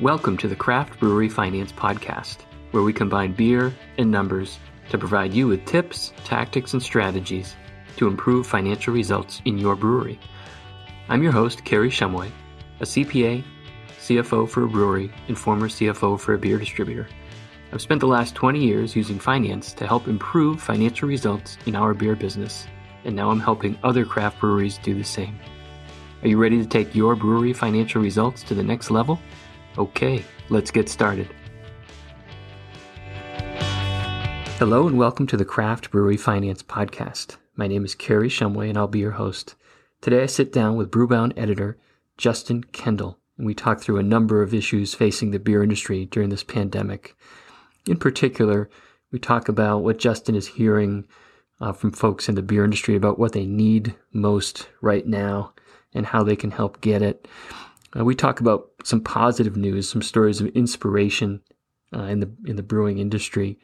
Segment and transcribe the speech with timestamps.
[0.00, 2.38] Welcome to the Craft Brewery Finance Podcast,
[2.72, 4.58] where we combine beer and numbers
[4.90, 7.54] to provide you with tips, tactics, and strategies
[7.98, 10.18] to improve financial results in your brewery.
[11.08, 12.28] I'm your host, Kerry Shumway,
[12.80, 13.44] a CPA,
[14.00, 17.06] CFO for a brewery, and former CFO for a beer distributor.
[17.72, 21.94] I've spent the last 20 years using finance to help improve financial results in our
[21.94, 22.66] beer business,
[23.04, 25.38] and now I'm helping other craft breweries do the same.
[26.22, 29.20] Are you ready to take your brewery financial results to the next level?
[29.76, 31.28] Okay, let's get started.
[34.58, 37.38] Hello and welcome to the Craft Brewery Finance Podcast.
[37.56, 39.56] My name is Kerry Shumway and I'll be your host.
[40.00, 41.76] Today I sit down with Brewbound editor
[42.16, 46.28] Justin Kendall and we talk through a number of issues facing the beer industry during
[46.28, 47.16] this pandemic.
[47.88, 48.70] In particular,
[49.10, 51.04] we talk about what Justin is hearing
[51.60, 55.52] uh, from folks in the beer industry about what they need most right now
[55.92, 57.26] and how they can help get it.
[57.96, 61.40] Uh, we talk about some positive news, some stories of inspiration
[61.94, 63.58] uh, in the in the brewing industry.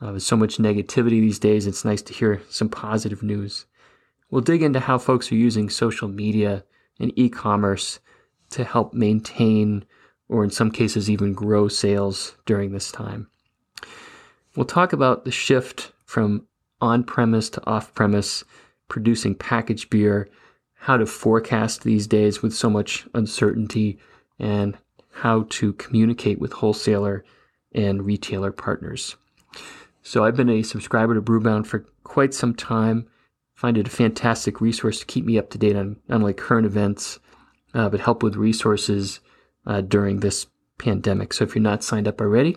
[0.00, 1.66] Uh, so much negativity these days.
[1.66, 3.66] It's nice to hear some positive news.
[4.30, 6.64] We'll dig into how folks are using social media
[7.00, 7.98] and e-commerce
[8.50, 9.84] to help maintain,
[10.28, 13.28] or in some cases even grow sales during this time.
[14.54, 16.46] We'll talk about the shift from
[16.80, 18.44] on-premise to off-premise,
[18.88, 20.28] producing packaged beer,
[20.78, 23.98] how to forecast these days with so much uncertainty
[24.38, 24.78] and
[25.10, 27.24] how to communicate with wholesaler
[27.72, 29.16] and retailer partners.
[30.02, 33.06] So I've been a subscriber to Brewbound for quite some time.
[33.54, 36.66] Find it a fantastic resource to keep me up to date on not only current
[36.66, 37.18] events,
[37.74, 39.20] uh, but help with resources
[39.66, 40.46] uh, during this
[40.78, 41.32] pandemic.
[41.32, 42.56] So if you're not signed up already,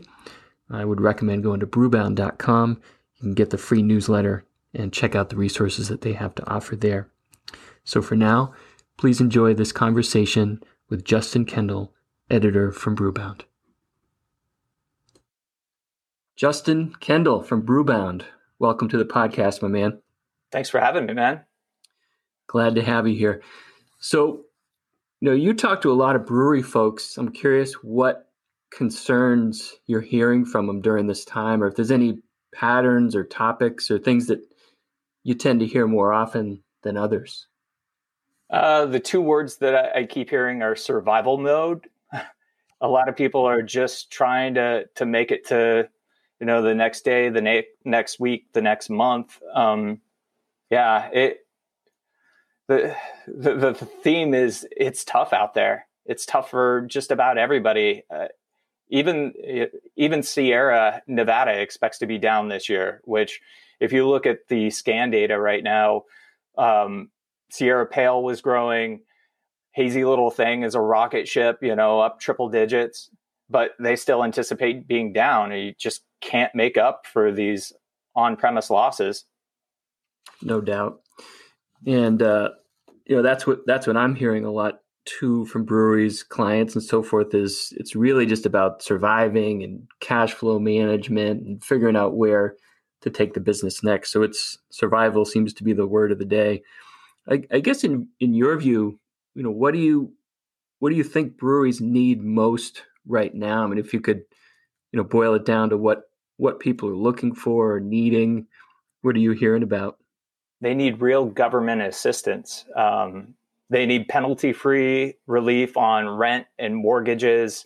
[0.69, 2.81] I would recommend going to brewbound.com.
[3.15, 6.49] You can get the free newsletter and check out the resources that they have to
[6.49, 7.09] offer there.
[7.83, 8.53] So for now,
[8.97, 11.93] please enjoy this conversation with Justin Kendall,
[12.29, 13.41] editor from Brewbound.
[16.35, 18.23] Justin Kendall from Brewbound,
[18.59, 19.99] welcome to the podcast, my man.
[20.51, 21.41] Thanks for having me, man.
[22.47, 23.41] Glad to have you here.
[23.99, 24.45] So,
[25.19, 27.17] you know, you talk to a lot of brewery folks.
[27.17, 28.29] I'm curious what
[28.71, 32.19] concerns you're hearing from them during this time, or if there's any
[32.53, 34.39] patterns or topics or things that
[35.23, 37.47] you tend to hear more often than others.
[38.51, 41.87] Uh, the two words that I, I keep hearing are survival mode.
[42.81, 45.87] a lot of people are just trying to to make it to
[46.39, 49.41] you know the next day, the na- next week, the next month.
[49.53, 50.01] Um,
[50.69, 51.45] yeah, it
[52.67, 52.95] the,
[53.27, 55.87] the the theme is it's tough out there.
[56.05, 58.03] It's tough for just about everybody.
[58.13, 58.27] Uh,
[58.89, 59.33] even
[59.95, 63.01] even Sierra Nevada expects to be down this year.
[63.05, 63.39] Which,
[63.79, 66.03] if you look at the scan data right now,
[66.57, 67.09] um,
[67.51, 69.01] Sierra Pale was growing.
[69.73, 73.09] Hazy little thing is a rocket ship, you know, up triple digits,
[73.49, 75.51] but they still anticipate being down.
[75.51, 77.71] You just can't make up for these
[78.15, 79.25] on-premise losses.
[80.41, 81.01] No doubt,
[81.85, 82.49] and uh,
[83.05, 86.83] you know that's what that's what I'm hearing a lot too from breweries, clients, and
[86.83, 87.33] so forth.
[87.33, 92.55] Is it's really just about surviving and cash flow management and figuring out where
[93.01, 94.11] to take the business next.
[94.11, 96.61] So it's survival seems to be the word of the day.
[97.31, 98.99] I, I guess in in your view,
[99.35, 100.13] you know, what do you
[100.79, 103.63] what do you think breweries need most right now?
[103.63, 104.23] I mean, if you could,
[104.91, 106.03] you know, boil it down to what
[106.37, 108.47] what people are looking for or needing,
[109.01, 109.97] what are you hearing about?
[110.59, 112.65] They need real government assistance.
[112.75, 113.35] Um,
[113.69, 117.65] they need penalty free relief on rent and mortgages.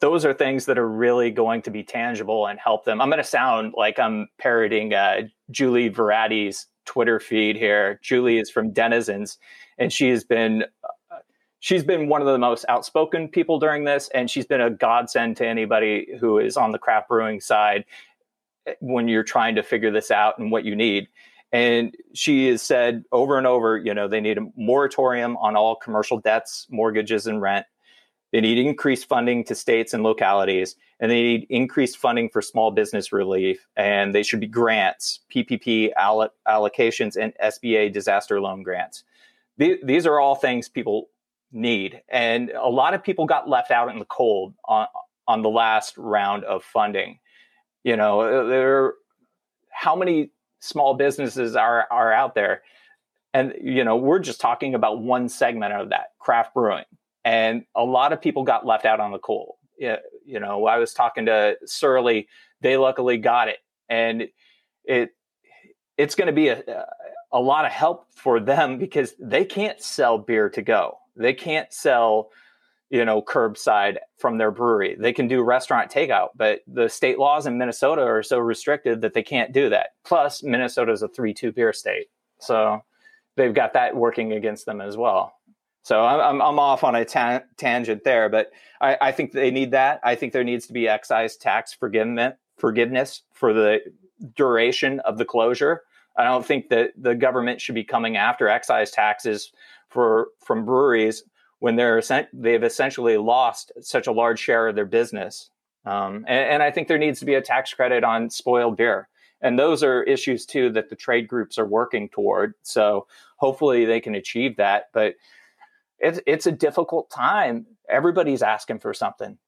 [0.00, 3.00] Those are things that are really going to be tangible and help them.
[3.00, 8.00] I'm going to sound like I'm parroting uh, Julie Verratti's Twitter feed here.
[8.02, 9.38] Julie is from Denizens,
[9.78, 11.18] and she has been uh,
[11.60, 15.36] she's been one of the most outspoken people during this, and she's been a godsend
[15.36, 17.84] to anybody who is on the craft brewing side
[18.66, 21.06] eh, when you're trying to figure this out and what you need.
[21.52, 25.76] And she has said over and over, you know, they need a moratorium on all
[25.76, 27.66] commercial debts, mortgages, and rent.
[28.32, 32.70] They need increased funding to states and localities, and they need increased funding for small
[32.70, 33.66] business relief.
[33.76, 39.04] And they should be grants, PPP allocations, and SBA disaster loan grants.
[39.56, 41.08] These are all things people
[41.52, 42.02] need.
[42.08, 44.86] And a lot of people got left out in the cold on,
[45.26, 47.18] on the last round of funding.
[47.82, 48.94] You know, there
[49.70, 50.30] how many
[50.60, 52.62] small businesses are are out there?
[53.32, 56.84] And you know, we're just talking about one segment of that, craft brewing
[57.24, 59.56] and a lot of people got left out on the cold.
[59.80, 62.28] You know, I was talking to Surly;
[62.60, 64.28] they luckily got it, and
[64.84, 65.10] it
[65.96, 66.86] it's going to be a
[67.32, 70.98] a lot of help for them because they can't sell beer to go.
[71.16, 72.30] They can't sell
[72.90, 74.96] you know, curbside from their brewery.
[74.98, 79.14] They can do restaurant takeout, but the state laws in Minnesota are so restricted that
[79.14, 79.90] they can't do that.
[80.04, 82.08] Plus, Minnesota is a 3 2 beer state.
[82.40, 82.82] So
[83.36, 85.34] they've got that working against them as well.
[85.82, 88.50] So I'm, I'm off on a ta- tangent there, but
[88.80, 90.00] I, I think they need that.
[90.04, 93.80] I think there needs to be excise tax forgiveness for the
[94.36, 95.82] duration of the closure.
[96.16, 99.52] I don't think that the government should be coming after excise taxes
[99.88, 101.24] for from breweries
[101.60, 105.50] when they're they've essentially lost such a large share of their business.
[105.86, 109.08] Um, and, and, I think there needs to be a tax credit on spoiled beer.
[109.40, 112.52] And those are issues too that the trade groups are working toward.
[112.62, 113.06] So
[113.36, 114.90] hopefully they can achieve that.
[114.92, 115.14] But
[116.00, 117.66] it's it's a difficult time.
[117.88, 119.38] Everybody's asking for something.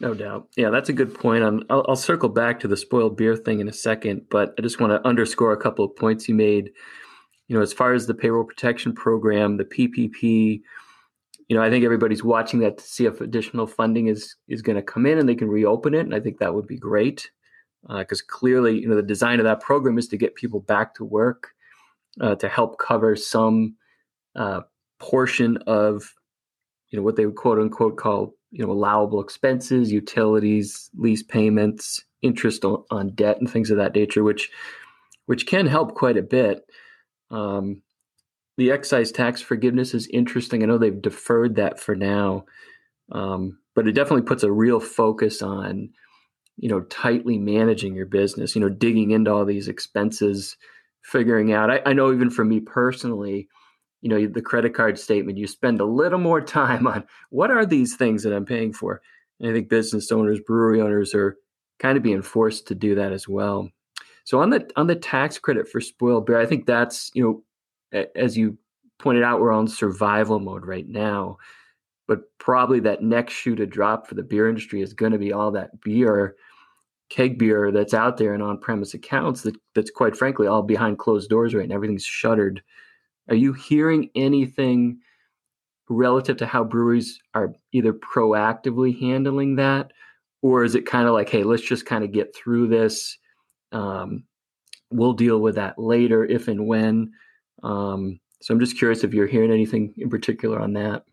[0.00, 0.48] No doubt.
[0.56, 1.44] Yeah, that's a good point.
[1.44, 4.62] Um, I'll, I'll circle back to the spoiled beer thing in a second, but I
[4.62, 6.70] just want to underscore a couple of points you made.
[7.46, 10.62] You know, as far as the payroll protection program, the PPP,
[11.48, 14.76] you know, I think everybody's watching that to see if additional funding is is going
[14.76, 17.30] to come in and they can reopen it, and I think that would be great
[17.86, 20.94] because uh, clearly, you know, the design of that program is to get people back
[20.94, 21.50] to work
[22.20, 23.76] uh, to help cover some
[24.36, 24.62] uh,
[25.04, 26.14] portion of,
[26.90, 32.04] you know, what they would quote unquote call you know allowable expenses, utilities, lease payments,
[32.22, 34.50] interest on, on debt, and things of that nature, which
[35.26, 36.62] which can help quite a bit.
[37.30, 37.82] Um,
[38.56, 40.62] the excise tax forgiveness is interesting.
[40.62, 42.44] I know they've deferred that for now,
[43.10, 45.90] um, but it definitely puts a real focus on
[46.56, 48.54] you know tightly managing your business.
[48.54, 50.56] You know, digging into all these expenses,
[51.02, 51.70] figuring out.
[51.72, 53.48] I, I know even for me personally
[54.04, 57.64] you know the credit card statement you spend a little more time on what are
[57.64, 59.00] these things that i'm paying for?
[59.40, 61.38] And i think business owners brewery owners are
[61.80, 63.68] kind of being forced to do that as well.
[64.24, 67.42] So on the on the tax credit for spoiled beer i think that's you
[67.92, 68.58] know as you
[68.98, 71.38] pointed out we're on survival mode right now.
[72.06, 75.32] But probably that next shoe to drop for the beer industry is going to be
[75.32, 76.36] all that beer
[77.08, 80.98] keg beer that's out there and on premise accounts that that's quite frankly all behind
[80.98, 81.74] closed doors right now.
[81.74, 82.62] Everything's shuttered
[83.28, 84.98] are you hearing anything
[85.88, 89.92] relative to how breweries are either proactively handling that,
[90.42, 93.18] or is it kind of like, hey, let's just kind of get through this?
[93.72, 94.24] Um,
[94.90, 97.12] we'll deal with that later if and when.
[97.62, 101.04] Um, so I'm just curious if you're hearing anything in particular on that.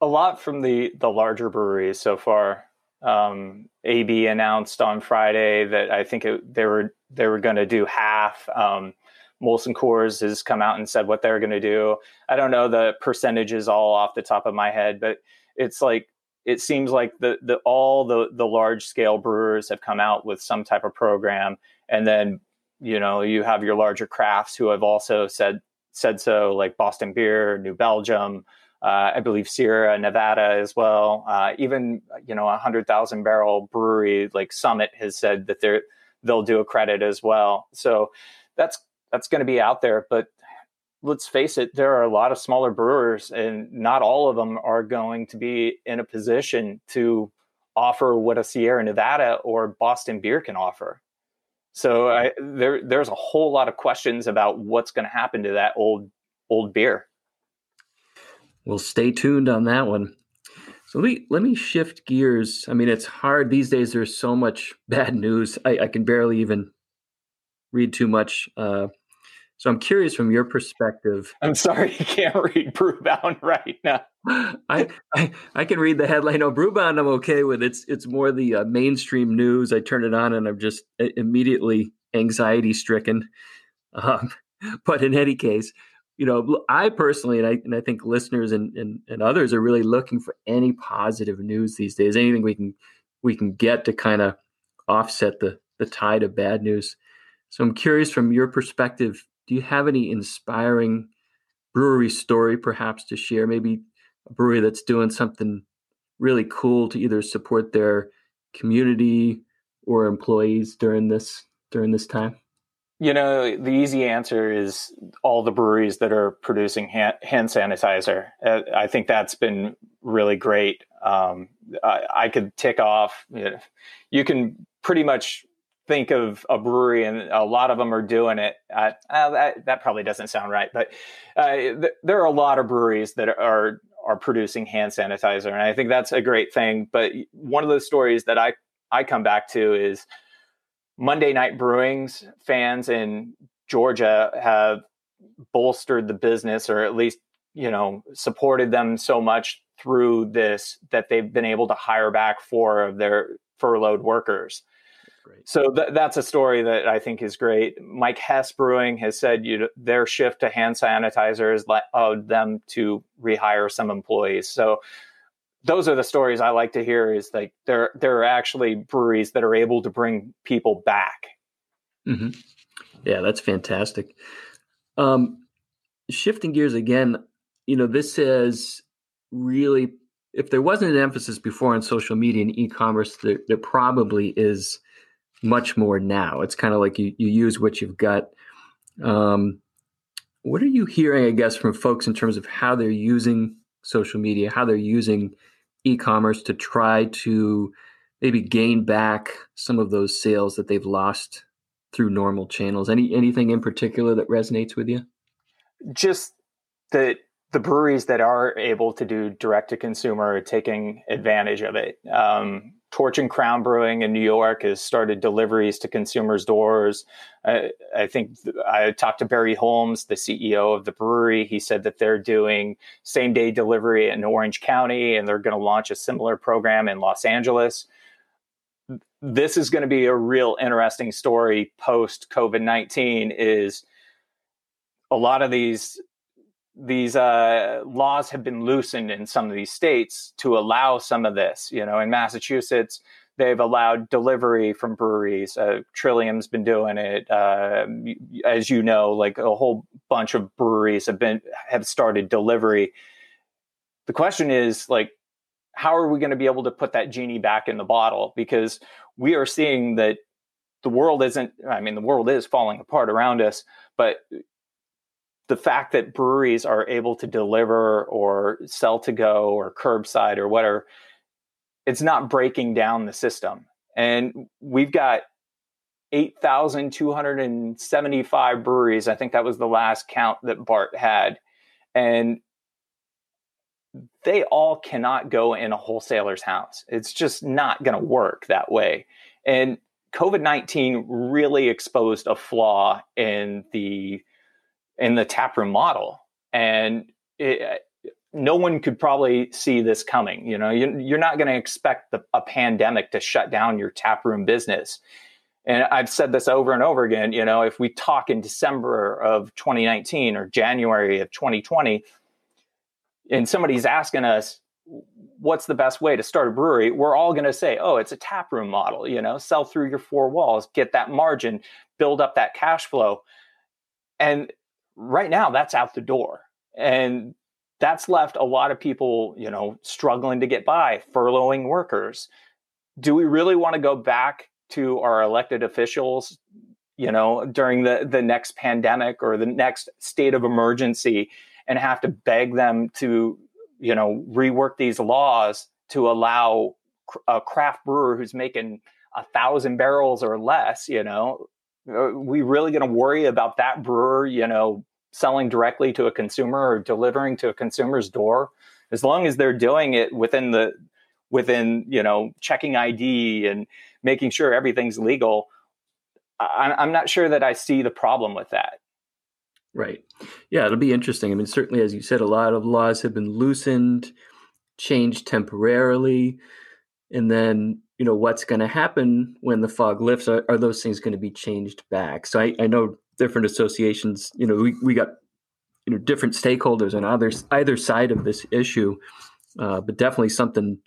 [0.00, 2.64] A lot from the the larger breweries so far.
[3.02, 7.66] Um, AB announced on Friday that I think it, they were they were going to
[7.66, 8.48] do half.
[8.54, 8.94] Um,
[9.42, 11.96] Molson Coors has come out and said what they're going to do.
[12.28, 15.18] I don't know the percentages all off the top of my head, but
[15.56, 16.08] it's like
[16.44, 20.40] it seems like the the all the the large scale brewers have come out with
[20.40, 21.56] some type of program,
[21.88, 22.40] and then
[22.80, 25.60] you know you have your larger crafts who have also said
[25.92, 28.44] said so, like Boston Beer, New Belgium.
[28.82, 31.24] Uh, I believe Sierra Nevada as well.
[31.26, 35.82] Uh, even you know a hundred thousand barrel brewery like Summit has said that they're
[36.22, 37.68] they'll do a credit as well.
[37.72, 38.10] So
[38.56, 38.78] that's
[39.14, 40.06] that's going to be out there.
[40.10, 40.26] But
[41.02, 44.58] let's face it, there are a lot of smaller brewers, and not all of them
[44.64, 47.30] are going to be in a position to
[47.76, 51.00] offer what a Sierra Nevada or Boston Beer can offer.
[51.74, 55.52] So I, there, there's a whole lot of questions about what's going to happen to
[55.52, 56.10] that old,
[56.50, 57.06] old beer.
[58.64, 60.16] Well, stay tuned on that one.
[60.86, 62.64] So let me let me shift gears.
[62.68, 63.92] I mean, it's hard these days.
[63.92, 65.56] There's so much bad news.
[65.64, 66.72] I, I can barely even
[67.72, 68.86] read too much uh,
[69.56, 71.32] so I'm curious from your perspective.
[71.40, 74.02] I'm sorry you can't read Brewbound right now.
[74.26, 76.42] I, I, I can read the headline.
[76.42, 77.62] Oh, Brewbound, I'm okay with.
[77.62, 79.72] It's it's more the uh, mainstream news.
[79.72, 83.28] I turn it on and I'm just immediately anxiety stricken.
[83.94, 84.32] Um,
[84.86, 85.72] but in any case,
[86.16, 89.60] you know, I personally and I and I think listeners and, and and others are
[89.60, 92.16] really looking for any positive news these days.
[92.16, 92.74] Anything we can
[93.22, 94.36] we can get to kind of
[94.88, 96.96] offset the the tide of bad news.
[97.50, 101.08] So I'm curious from your perspective, do you have any inspiring
[101.72, 103.46] brewery story perhaps to share?
[103.46, 103.80] Maybe
[104.28, 105.64] a brewery that's doing something
[106.18, 108.08] really cool to either support their
[108.54, 109.42] community
[109.86, 112.36] or employees during this during this time?
[113.00, 118.28] You know, the easy answer is all the breweries that are producing hand, sanitizer.
[118.44, 120.84] Uh, I think that's been really great.
[121.04, 121.48] Um,
[121.82, 123.26] I, I, could tick off.
[123.30, 123.58] You, know,
[124.10, 125.44] you can pretty much
[125.86, 128.54] think of a brewery and a lot of them are doing it.
[128.74, 130.92] Uh, uh, that, that, probably doesn't sound right, but
[131.36, 135.62] uh, th- there are a lot of breweries that are are producing hand sanitizer, and
[135.62, 136.88] I think that's a great thing.
[136.92, 138.54] But one of the stories that I
[138.90, 140.06] I come back to is
[140.98, 143.34] Monday Night Brewing's fans in
[143.68, 144.80] Georgia have
[145.52, 147.18] bolstered the business, or at least
[147.54, 152.40] you know supported them so much through this that they've been able to hire back
[152.40, 154.62] four of their furloughed workers.
[155.44, 157.80] So th- that's a story that I think is great.
[157.82, 163.02] Mike Hess Brewing has said you know, their shift to hand sanitizers allowed them to
[163.22, 164.48] rehire some employees.
[164.48, 164.80] So
[165.64, 167.12] those are the stories I like to hear.
[167.12, 171.26] Is like there there are actually breweries that are able to bring people back.
[172.06, 172.30] Mm-hmm.
[173.04, 174.14] Yeah, that's fantastic.
[174.96, 175.46] Um,
[176.10, 177.16] shifting gears again,
[177.66, 178.82] you know, this is
[179.32, 179.94] really
[180.34, 184.80] if there wasn't an emphasis before on social media and e-commerce, there, there probably is
[185.44, 186.40] much more now.
[186.40, 188.30] It's kind of like you, you use what you've got.
[189.02, 189.60] Um,
[190.42, 194.20] what are you hearing, I guess, from folks in terms of how they're using social
[194.20, 195.34] media, how they're using
[195.84, 197.72] e-commerce to try to
[198.20, 201.44] maybe gain back some of those sales that they've lost
[201.92, 202.88] through normal channels?
[202.88, 205.06] Any anything in particular that resonates with you?
[205.92, 206.32] Just
[206.92, 207.18] that
[207.52, 211.98] the breweries that are able to do direct to consumer are taking advantage of it.
[212.10, 217.04] Um, Torch and Crown Brewing in New York has started deliveries to consumers' doors.
[217.44, 221.44] I, I think I talked to Barry Holmes, the CEO of the brewery.
[221.44, 225.64] He said that they're doing same day delivery in Orange County and they're going to
[225.64, 227.88] launch a similar program in Los Angeles.
[229.20, 233.84] This is going to be a real interesting story post COVID 19 is
[235.10, 236.00] a lot of these
[236.76, 241.34] these uh, laws have been loosened in some of these states to allow some of
[241.34, 241.70] this.
[241.70, 243.00] You know, in Massachusetts,
[243.36, 245.56] they've allowed delivery from breweries.
[245.56, 247.30] Uh, Trillium's been doing it.
[247.30, 247.86] Uh,
[248.44, 252.92] as you know, like a whole bunch of breweries have been have started delivery.
[254.06, 255.10] The question is like,
[255.72, 258.32] how are we going to be able to put that genie back in the bottle?
[258.36, 258.80] Because
[259.16, 260.18] we are seeing that
[260.82, 261.52] the world isn't.
[261.68, 263.64] I mean, the world is falling apart around us,
[263.96, 264.18] but
[265.48, 270.48] the fact that breweries are able to deliver or sell to go or curbside or
[270.48, 270.86] whatever,
[271.86, 273.66] it's not breaking down the system.
[273.96, 275.20] And we've got
[276.12, 279.08] 8,275 breweries.
[279.08, 281.38] I think that was the last count that Bart had.
[281.94, 282.38] And
[284.24, 286.84] they all cannot go in a wholesaler's house.
[286.88, 289.06] It's just not going to work that way.
[289.46, 289.78] And
[290.14, 294.22] COVID 19 really exposed a flaw in the
[294.98, 296.20] in the taproom model,
[296.52, 297.06] and
[297.38, 297.82] it,
[298.34, 300.46] no one could probably see this coming.
[300.46, 303.90] You know, you, are not going to expect the, a pandemic to shut down your
[303.90, 304.98] taproom business.
[305.64, 307.32] And I've said this over and over again.
[307.32, 312.04] You know, if we talk in December of 2019 or January of 2020,
[313.30, 314.60] and somebody's asking us,
[315.38, 316.90] what's the best way to start a brewery?
[316.90, 319.08] We're all going to say, oh, it's a taproom model.
[319.08, 321.60] You know, sell through your four walls, get that margin,
[321.98, 323.22] build up that cash flow.
[324.18, 324.52] And
[324.96, 326.40] right now that's out the door.
[326.76, 327.34] And
[327.80, 332.28] that's left a lot of people you know struggling to get by furloughing workers.
[332.98, 336.38] Do we really want to go back to our elected officials
[336.96, 341.30] you know during the the next pandemic or the next state of emergency
[341.66, 343.38] and have to beg them to
[343.78, 346.74] you know rework these laws to allow
[347.28, 348.80] a craft brewer who's making
[349.16, 351.46] a thousand barrels or less you know
[351.88, 356.12] are we really going to worry about that brewer, you know, selling directly to a
[356.12, 358.50] consumer or delivering to a consumer's door?
[358.90, 360.72] As long as they're doing it within the
[361.30, 363.66] within you know checking ID and
[364.02, 365.48] making sure everything's legal,
[366.38, 368.80] I, I'm not sure that I see the problem with that.
[369.74, 370.04] Right.
[370.50, 371.32] Yeah, it'll be interesting.
[371.32, 374.12] I mean, certainly, as you said, a lot of laws have been loosened,
[374.78, 376.38] changed temporarily,
[377.14, 380.82] and then you know what's going to happen when the fog lifts are, are those
[380.82, 382.26] things going to be changed back?
[382.26, 385.08] So I, I, know different associations you know we, we got
[385.86, 388.96] you know different stakeholders on either either side of this issue
[389.58, 390.78] uh, but definitely something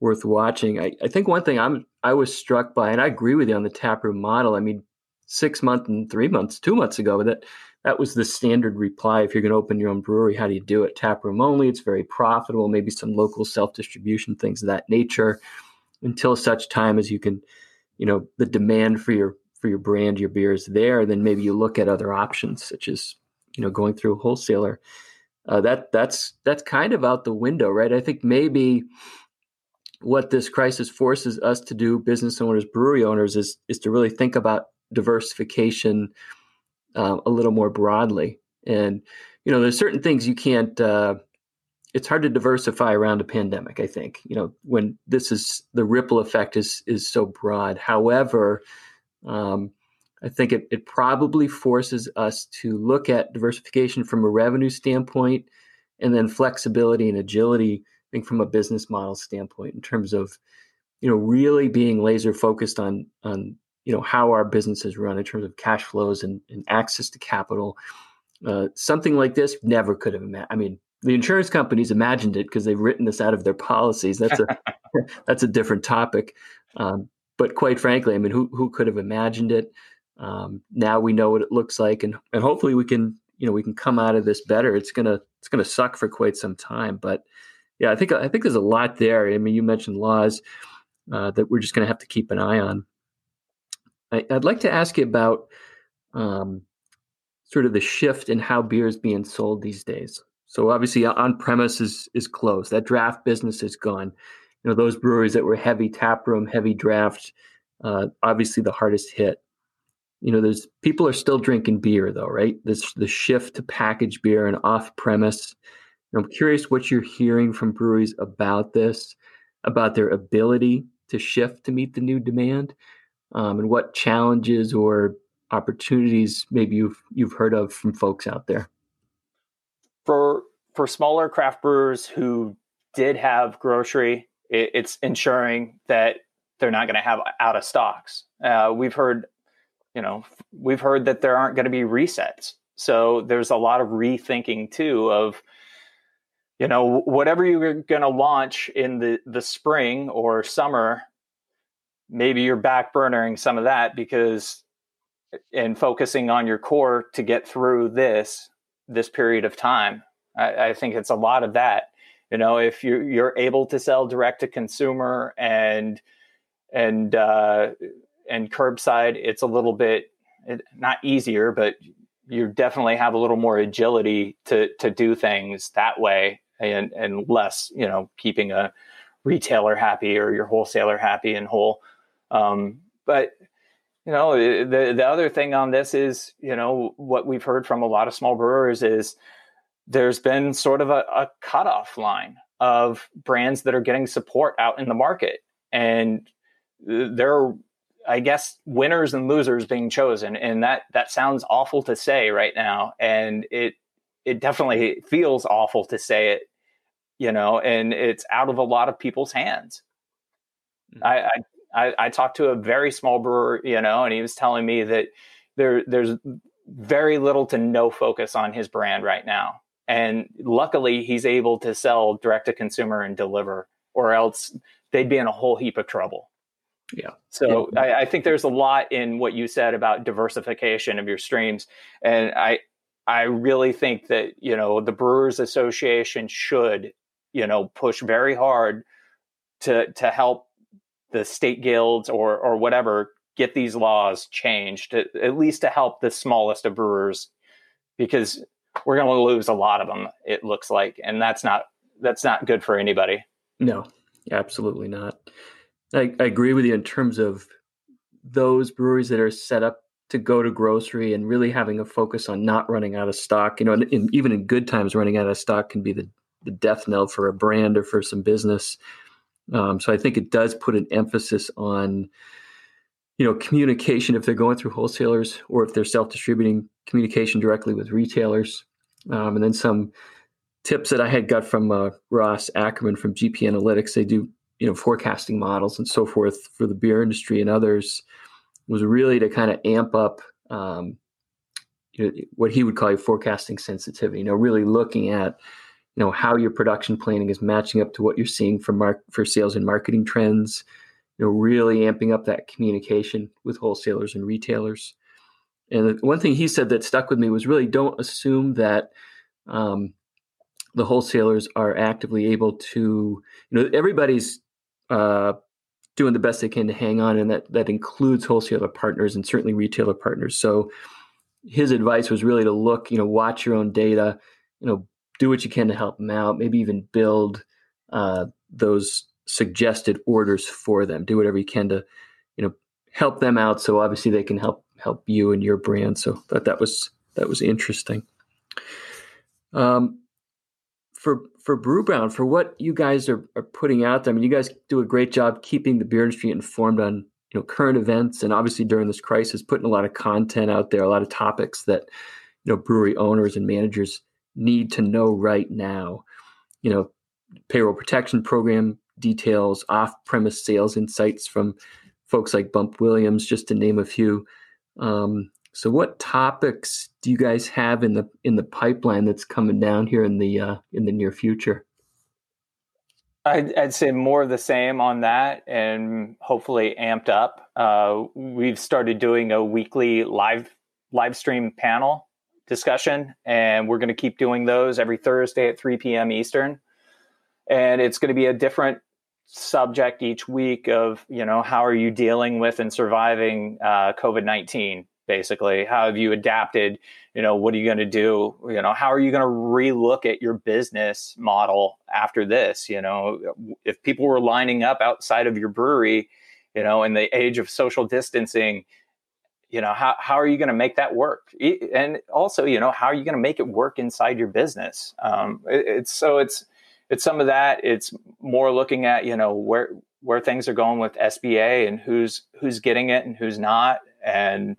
[0.00, 0.80] worth watching.
[0.80, 3.56] I, I think one thing i'm i was struck by and i agree with you
[3.56, 4.82] on the taproom model i mean
[5.26, 7.44] six months and three months two months ago that
[7.84, 9.22] that was the standard reply.
[9.22, 10.96] If you're going to open your own brewery how do you do it?
[10.96, 15.40] Taproom only it's very profitable maybe some local self-distribution things of that nature
[16.02, 17.42] until such time as you can,
[17.98, 21.42] you know, the demand for your for your brand, your beer is there, then maybe
[21.42, 23.16] you look at other options such as,
[23.56, 24.80] you know, going through a wholesaler.
[25.48, 27.92] Uh, that that's that's kind of out the window, right?
[27.92, 28.82] I think maybe
[30.02, 34.10] what this crisis forces us to do, business owners, brewery owners, is is to really
[34.10, 36.10] think about diversification
[36.94, 38.40] um, a little more broadly.
[38.66, 39.02] And
[39.44, 41.16] you know, there's certain things you can't uh,
[41.94, 45.84] it's hard to diversify around a pandemic i think you know when this is the
[45.84, 47.78] ripple effect is is so broad.
[47.78, 48.62] However
[49.26, 49.70] um,
[50.22, 55.46] i think it, it probably forces us to look at diversification from a revenue standpoint
[56.00, 60.38] and then flexibility and agility I think from a business model standpoint in terms of
[61.00, 65.24] you know really being laser focused on on you know how our businesses run in
[65.24, 67.76] terms of cash flows and, and access to capital.
[68.44, 72.46] Uh, something like this never could have imagined i mean the insurance companies imagined it
[72.46, 74.18] because they've written this out of their policies.
[74.18, 74.46] That's a
[75.26, 76.34] that's a different topic.
[76.76, 79.72] Um, but quite frankly i mean who, who could have imagined it?
[80.18, 83.52] Um, now we know what it looks like and, and hopefully we can you know
[83.52, 84.74] we can come out of this better.
[84.74, 87.22] It's gonna it's gonna suck for quite some time but
[87.78, 89.28] yeah i think i think there's a lot there.
[89.28, 90.40] I mean you mentioned laws
[91.12, 92.84] uh, that we're just going to have to keep an eye on.
[94.12, 95.48] I, would like to ask you about
[96.14, 96.62] um,
[97.44, 100.22] sort of the shift in how beer is being sold these days.
[100.46, 102.70] So obviously, on premise is is closed.
[102.70, 104.12] That draft business is gone.
[104.64, 107.32] You know, those breweries that were heavy tap room, heavy draft,
[107.84, 109.42] uh, obviously the hardest hit.
[110.20, 112.56] You know, there's people are still drinking beer though, right?
[112.64, 115.54] This the shift to packaged beer and off premise.
[116.16, 119.14] I'm curious what you're hearing from breweries about this,
[119.64, 122.74] about their ability to shift to meet the new demand
[123.34, 125.14] um, and what challenges or
[125.50, 128.68] opportunities maybe you've you've heard of from folks out there
[130.06, 130.44] for
[130.74, 132.56] for smaller craft brewers who
[132.94, 136.16] did have grocery it, it's ensuring that
[136.58, 138.24] they're not going to have out of stocks.
[138.42, 139.26] Uh, we've heard
[139.94, 142.52] you know we've heard that there aren't going to be resets.
[142.76, 145.42] So there's a lot of rethinking too of
[146.58, 151.02] you know whatever you're going to launch in the the spring or summer
[152.08, 154.62] maybe you're back burnering some of that because
[155.52, 158.48] and focusing on your core to get through this
[158.88, 160.02] this period of time
[160.36, 161.90] i, I think it's a lot of that
[162.30, 166.00] you know if you you're able to sell direct to consumer and
[166.72, 167.70] and uh
[168.28, 170.10] and curbside it's a little bit
[170.76, 171.76] not easier but
[172.28, 177.28] you definitely have a little more agility to to do things that way and and
[177.28, 178.72] less you know keeping a
[179.26, 181.82] retailer happy or your wholesaler happy and whole.
[182.30, 183.32] Um, but
[184.06, 187.82] you know the the other thing on this is you know what we've heard from
[187.82, 189.16] a lot of small brewers is
[189.86, 194.78] there's been sort of a, a cutoff line of brands that are getting support out
[194.78, 195.40] in the market
[195.72, 196.28] and
[196.80, 197.54] there are
[198.08, 202.54] i guess winners and losers being chosen and that that sounds awful to say right
[202.54, 203.74] now and it
[204.24, 206.42] it definitely feels awful to say it
[207.18, 209.82] you know, and it's out of a lot of people's hands.
[210.94, 211.04] Mm-hmm.
[211.04, 211.28] I,
[211.76, 214.82] I, I talked to a very small brewer, you know, and he was telling me
[214.84, 215.08] that
[215.56, 216.16] there there's
[216.66, 219.60] very little to no focus on his brand right now.
[219.86, 224.56] And luckily he's able to sell direct to consumer and deliver, or else
[224.90, 226.30] they'd be in a whole heap of trouble.
[226.92, 227.10] Yeah.
[227.30, 227.80] So yeah.
[227.80, 231.66] I, I think there's a lot in what you said about diversification of your streams.
[232.02, 232.60] And I
[233.06, 236.92] I really think that, you know, the Brewers Association should
[237.32, 238.82] you know push very hard
[239.60, 240.45] to to help
[241.12, 246.00] the state guilds or or whatever get these laws changed to, at least to help
[246.00, 247.28] the smallest of brewers
[247.98, 248.42] because
[248.84, 251.64] we're going to lose a lot of them it looks like and that's not
[252.00, 253.24] that's not good for anybody
[253.60, 253.84] no
[254.30, 255.18] absolutely not
[255.94, 257.46] I, I agree with you in terms of
[258.24, 262.28] those breweries that are set up to go to grocery and really having a focus
[262.28, 265.38] on not running out of stock you know even in good times running out of
[265.38, 266.08] stock can be the
[266.46, 268.78] the death knell for a brand or for some business.
[269.52, 272.08] Um, so I think it does put an emphasis on,
[273.18, 277.90] you know, communication if they're going through wholesalers or if they're self-distributing communication directly with
[277.90, 278.64] retailers.
[279.10, 279.92] Um, and then some
[280.64, 283.94] tips that I had got from uh, Ross Ackerman from GP Analytics.
[283.94, 284.28] They do,
[284.58, 288.02] you know, forecasting models and so forth for the beer industry and others.
[288.68, 290.96] Was really to kind of amp up, um,
[291.92, 294.18] you know, what he would call forecasting sensitivity.
[294.18, 295.38] You know, really looking at
[295.96, 299.02] you know how your production planning is matching up to what you're seeing for mark
[299.10, 300.64] for sales and marketing trends
[301.18, 304.94] you know really amping up that communication with wholesalers and retailers.
[305.70, 308.92] And one thing he said that stuck with me was really don't assume that
[309.48, 309.94] um,
[310.74, 314.40] the wholesalers are actively able to you know everybody's
[314.90, 315.32] uh,
[315.96, 319.26] doing the best they can to hang on and that that includes wholesaler partners and
[319.26, 320.36] certainly retailer partners.
[320.36, 320.70] So
[321.44, 324.18] his advice was really to look you know watch your own data
[324.60, 324.86] you know
[325.18, 326.38] do what you can to help them out.
[326.38, 327.44] Maybe even build
[327.92, 331.04] uh, those suggested orders for them.
[331.04, 331.84] Do whatever you can to,
[332.36, 332.52] you know,
[332.92, 333.60] help them out.
[333.60, 335.98] So obviously they can help help you and your brand.
[335.98, 338.02] So that that was that was interesting.
[339.52, 340.00] Um,
[340.94, 344.30] for for Brewbound, for what you guys are, are putting out there, I mean, you
[344.30, 348.22] guys do a great job keeping the beer industry informed on you know current events,
[348.22, 351.08] and obviously during this crisis, putting a lot of content out there, a lot of
[351.08, 351.84] topics that
[352.44, 354.00] you know brewery owners and managers
[354.36, 356.04] need to know right now.
[356.62, 356.90] You know,
[357.48, 361.54] payroll protection program details, off premise sales insights from
[362.06, 364.26] folks like Bump Williams, just to name a few.
[364.78, 369.58] Um, so, what topics do you guys have in the in the pipeline that's coming
[369.58, 371.64] down here in the uh, in the near future?
[373.24, 377.50] I'd, I'd, say more of the same on that, and hopefully amped up.
[377.56, 380.54] Uh, we've started doing a weekly live
[380.92, 382.05] live stream panel
[382.46, 386.12] discussion, and we're going to keep doing those every Thursday at 3 p.m.
[386.12, 386.60] Eastern.
[387.48, 388.78] And it's going to be a different
[389.26, 394.24] subject each week of you know how are you dealing with and surviving uh, COVID
[394.24, 394.86] nineteen.
[395.06, 396.80] Basically, how have you adapted?
[397.14, 398.34] You know, what are you going to do?
[398.48, 402.68] You know, how are you going to relook at your business model after this?
[402.68, 403.20] You know,
[403.64, 406.08] if people were lining up outside of your brewery,
[406.56, 408.64] you know, in the age of social distancing,
[409.50, 411.32] you know how, how are you going to make that work?
[411.74, 414.94] And also you know how are you going to make it work inside your business?
[415.02, 416.44] Um, it, it's so it's
[416.90, 417.64] it's some of that.
[417.64, 419.70] It's more looking at you know where
[420.06, 424.56] where things are going with sba and who's who's getting it and who's not and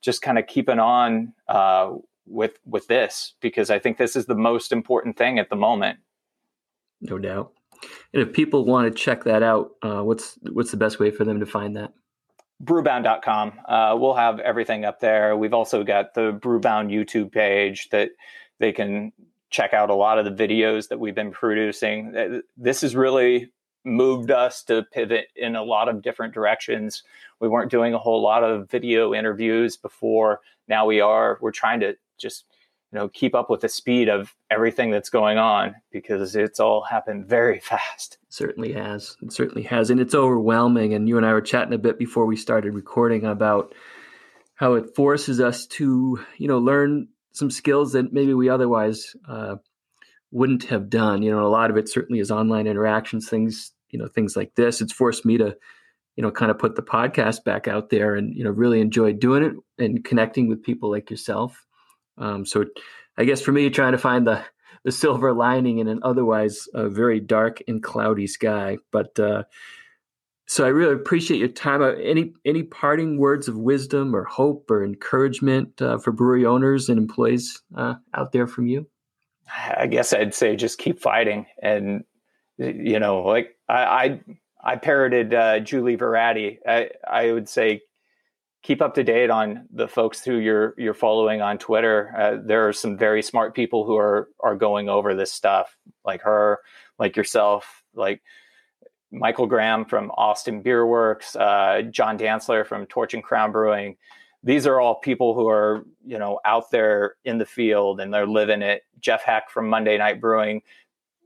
[0.00, 1.92] just kind of keeping on uh,
[2.26, 5.98] with with this because i think this is the most important thing at the moment.
[7.00, 7.52] No doubt.
[8.14, 11.24] And if people want to check that out uh, what's what's the best way for
[11.24, 11.92] them to find that
[12.64, 13.60] brewbound.com.
[13.66, 15.36] Uh, we'll have everything up there.
[15.36, 18.10] We've also got the Brewbound YouTube page that
[18.58, 19.12] they can
[19.50, 22.16] check out a lot of the videos that we've been producing.
[22.16, 23.50] Uh, this has really
[23.84, 27.02] moved us to pivot in a lot of different directions.
[27.40, 30.40] We weren't doing a whole lot of video interviews before.
[30.66, 31.38] Now we are.
[31.40, 32.46] We're trying to just
[32.94, 36.82] you know keep up with the speed of everything that's going on because it's all
[36.82, 38.18] happened very fast.
[38.22, 39.16] It certainly has.
[39.20, 39.90] It certainly has.
[39.90, 40.94] And it's overwhelming.
[40.94, 43.74] And you and i were chatting a bit before we started recording about
[44.54, 49.56] how it forces us to you know learn some skills that maybe we otherwise uh,
[50.30, 51.22] wouldn't have done.
[51.22, 54.54] You know a lot of it certainly is online interactions things you know things like
[54.54, 54.80] this.
[54.80, 55.56] It's forced me to
[56.14, 59.14] you know kind of put the podcast back out there and you know really enjoy
[59.14, 61.63] doing it and connecting with people like yourself
[62.18, 62.64] um, so
[63.16, 64.44] I guess for me, trying to find the
[64.84, 68.76] the silver lining in an otherwise uh, very dark and cloudy sky.
[68.90, 69.44] But uh,
[70.46, 71.82] so I really appreciate your time.
[71.82, 76.88] Uh, any any parting words of wisdom or hope or encouragement uh, for brewery owners
[76.88, 78.86] and employees uh, out there from you?
[79.76, 82.04] I guess I'd say just keep fighting, and
[82.58, 84.20] you know, like I I,
[84.62, 86.58] I parroted uh, Julie Verratti.
[86.66, 87.82] I I would say
[88.64, 92.12] keep up to date on the folks who you're you're following on Twitter.
[92.18, 96.22] Uh, there are some very smart people who are are going over this stuff, like
[96.22, 96.58] her,
[96.98, 98.22] like yourself, like
[99.12, 103.96] Michael Graham from Austin Beer Works, uh, John Dantzler from Torch and Crown Brewing.
[104.42, 108.26] These are all people who are you know out there in the field and they're
[108.26, 108.82] living it.
[108.98, 110.62] Jeff Heck from Monday Night Brewing.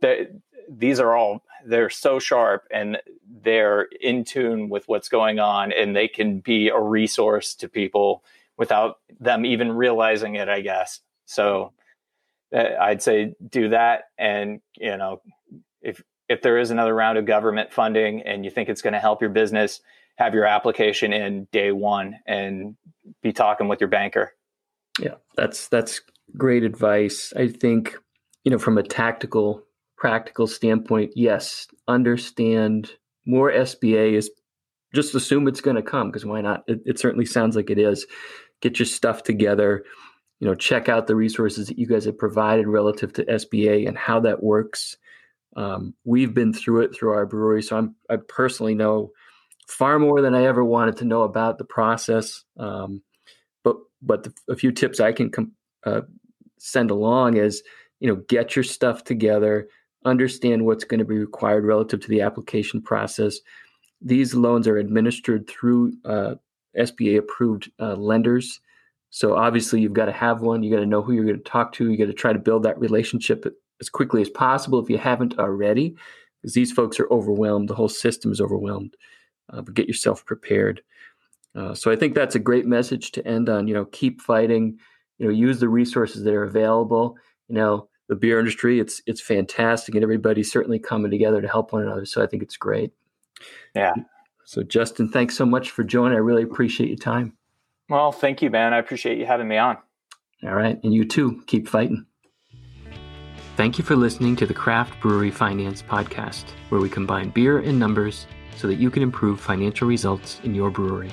[0.03, 0.27] They,
[0.69, 2.99] these are all they're so sharp and
[3.43, 8.23] they're in tune with what's going on and they can be a resource to people
[8.57, 11.01] without them even realizing it i guess.
[11.27, 11.73] So
[12.55, 15.21] uh, i'd say do that and you know
[15.83, 19.01] if if there is another round of government funding and you think it's going to
[19.01, 19.81] help your business
[20.17, 22.77] have your application in day one and
[23.23, 24.33] be talking with your banker.
[24.99, 26.03] Yeah that's that's
[26.37, 27.33] great advice.
[27.35, 27.97] I think
[28.45, 29.63] you know from a tactical
[29.99, 32.93] practical standpoint, yes, understand
[33.27, 34.31] more SBA is
[34.95, 36.63] just assume it's going to come because why not?
[36.67, 38.07] It, it, certainly sounds like it is.
[38.63, 39.85] Get your stuff together.
[40.41, 43.99] You know, check out the resources that you guys have provided relative to SBA and
[43.99, 44.97] how that works.
[45.57, 49.11] Um, we've been through it through our brewery, so I'm I personally know
[49.67, 52.45] far more than I ever wanted to know about the process.
[52.57, 53.03] Um,
[53.65, 55.53] but but the, a few tips I can com-
[55.85, 56.03] uh,
[56.59, 57.63] send along is
[57.99, 59.69] you know get your stuff together
[60.05, 63.39] understand what's going to be required relative to the application process.
[64.01, 66.35] These loans are administered through uh,
[66.77, 68.61] SBA approved uh, lenders.
[69.11, 70.63] So obviously, you've got to have one.
[70.63, 71.91] You got to know who you're going to talk to.
[71.91, 73.47] You got to try to build that relationship
[73.81, 75.97] as quickly as possible if you haven't already,
[76.41, 77.69] because these folks are overwhelmed.
[77.69, 78.95] The whole system is overwhelmed.
[79.51, 80.83] Uh, but get yourself prepared.
[81.55, 83.67] Uh, so I think that's a great message to end on.
[83.67, 84.79] You know, keep fighting.
[85.19, 87.17] You know, use the resources that are available.
[87.49, 88.81] You know, the beer industry.
[88.81, 92.05] It's it's fantastic, and everybody's certainly coming together to help one another.
[92.05, 92.93] So I think it's great.
[93.75, 93.95] Yeah.
[94.45, 96.17] So Justin, thanks so much for joining.
[96.17, 97.35] I really appreciate your time.
[97.89, 98.75] Well, thank you, man.
[98.75, 99.77] I appreciate you having me on.
[100.43, 101.43] All right, and you too.
[101.47, 102.07] Keep fighting.
[103.57, 107.79] Thank you for listening to the Craft Brewery Finance Podcast, where we combine beer and
[107.79, 111.11] numbers so that you can improve financial results in your brewery.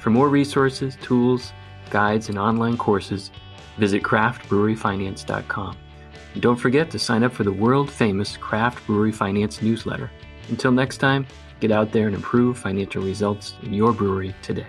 [0.00, 1.52] For more resources, tools,
[1.90, 3.30] guides, and online courses,
[3.78, 5.76] visit craftbreweryfinance.com.
[6.38, 10.08] And don't forget to sign up for the world famous Craft Brewery Finance newsletter.
[10.50, 11.26] Until next time,
[11.58, 14.68] get out there and improve financial results in your brewery today.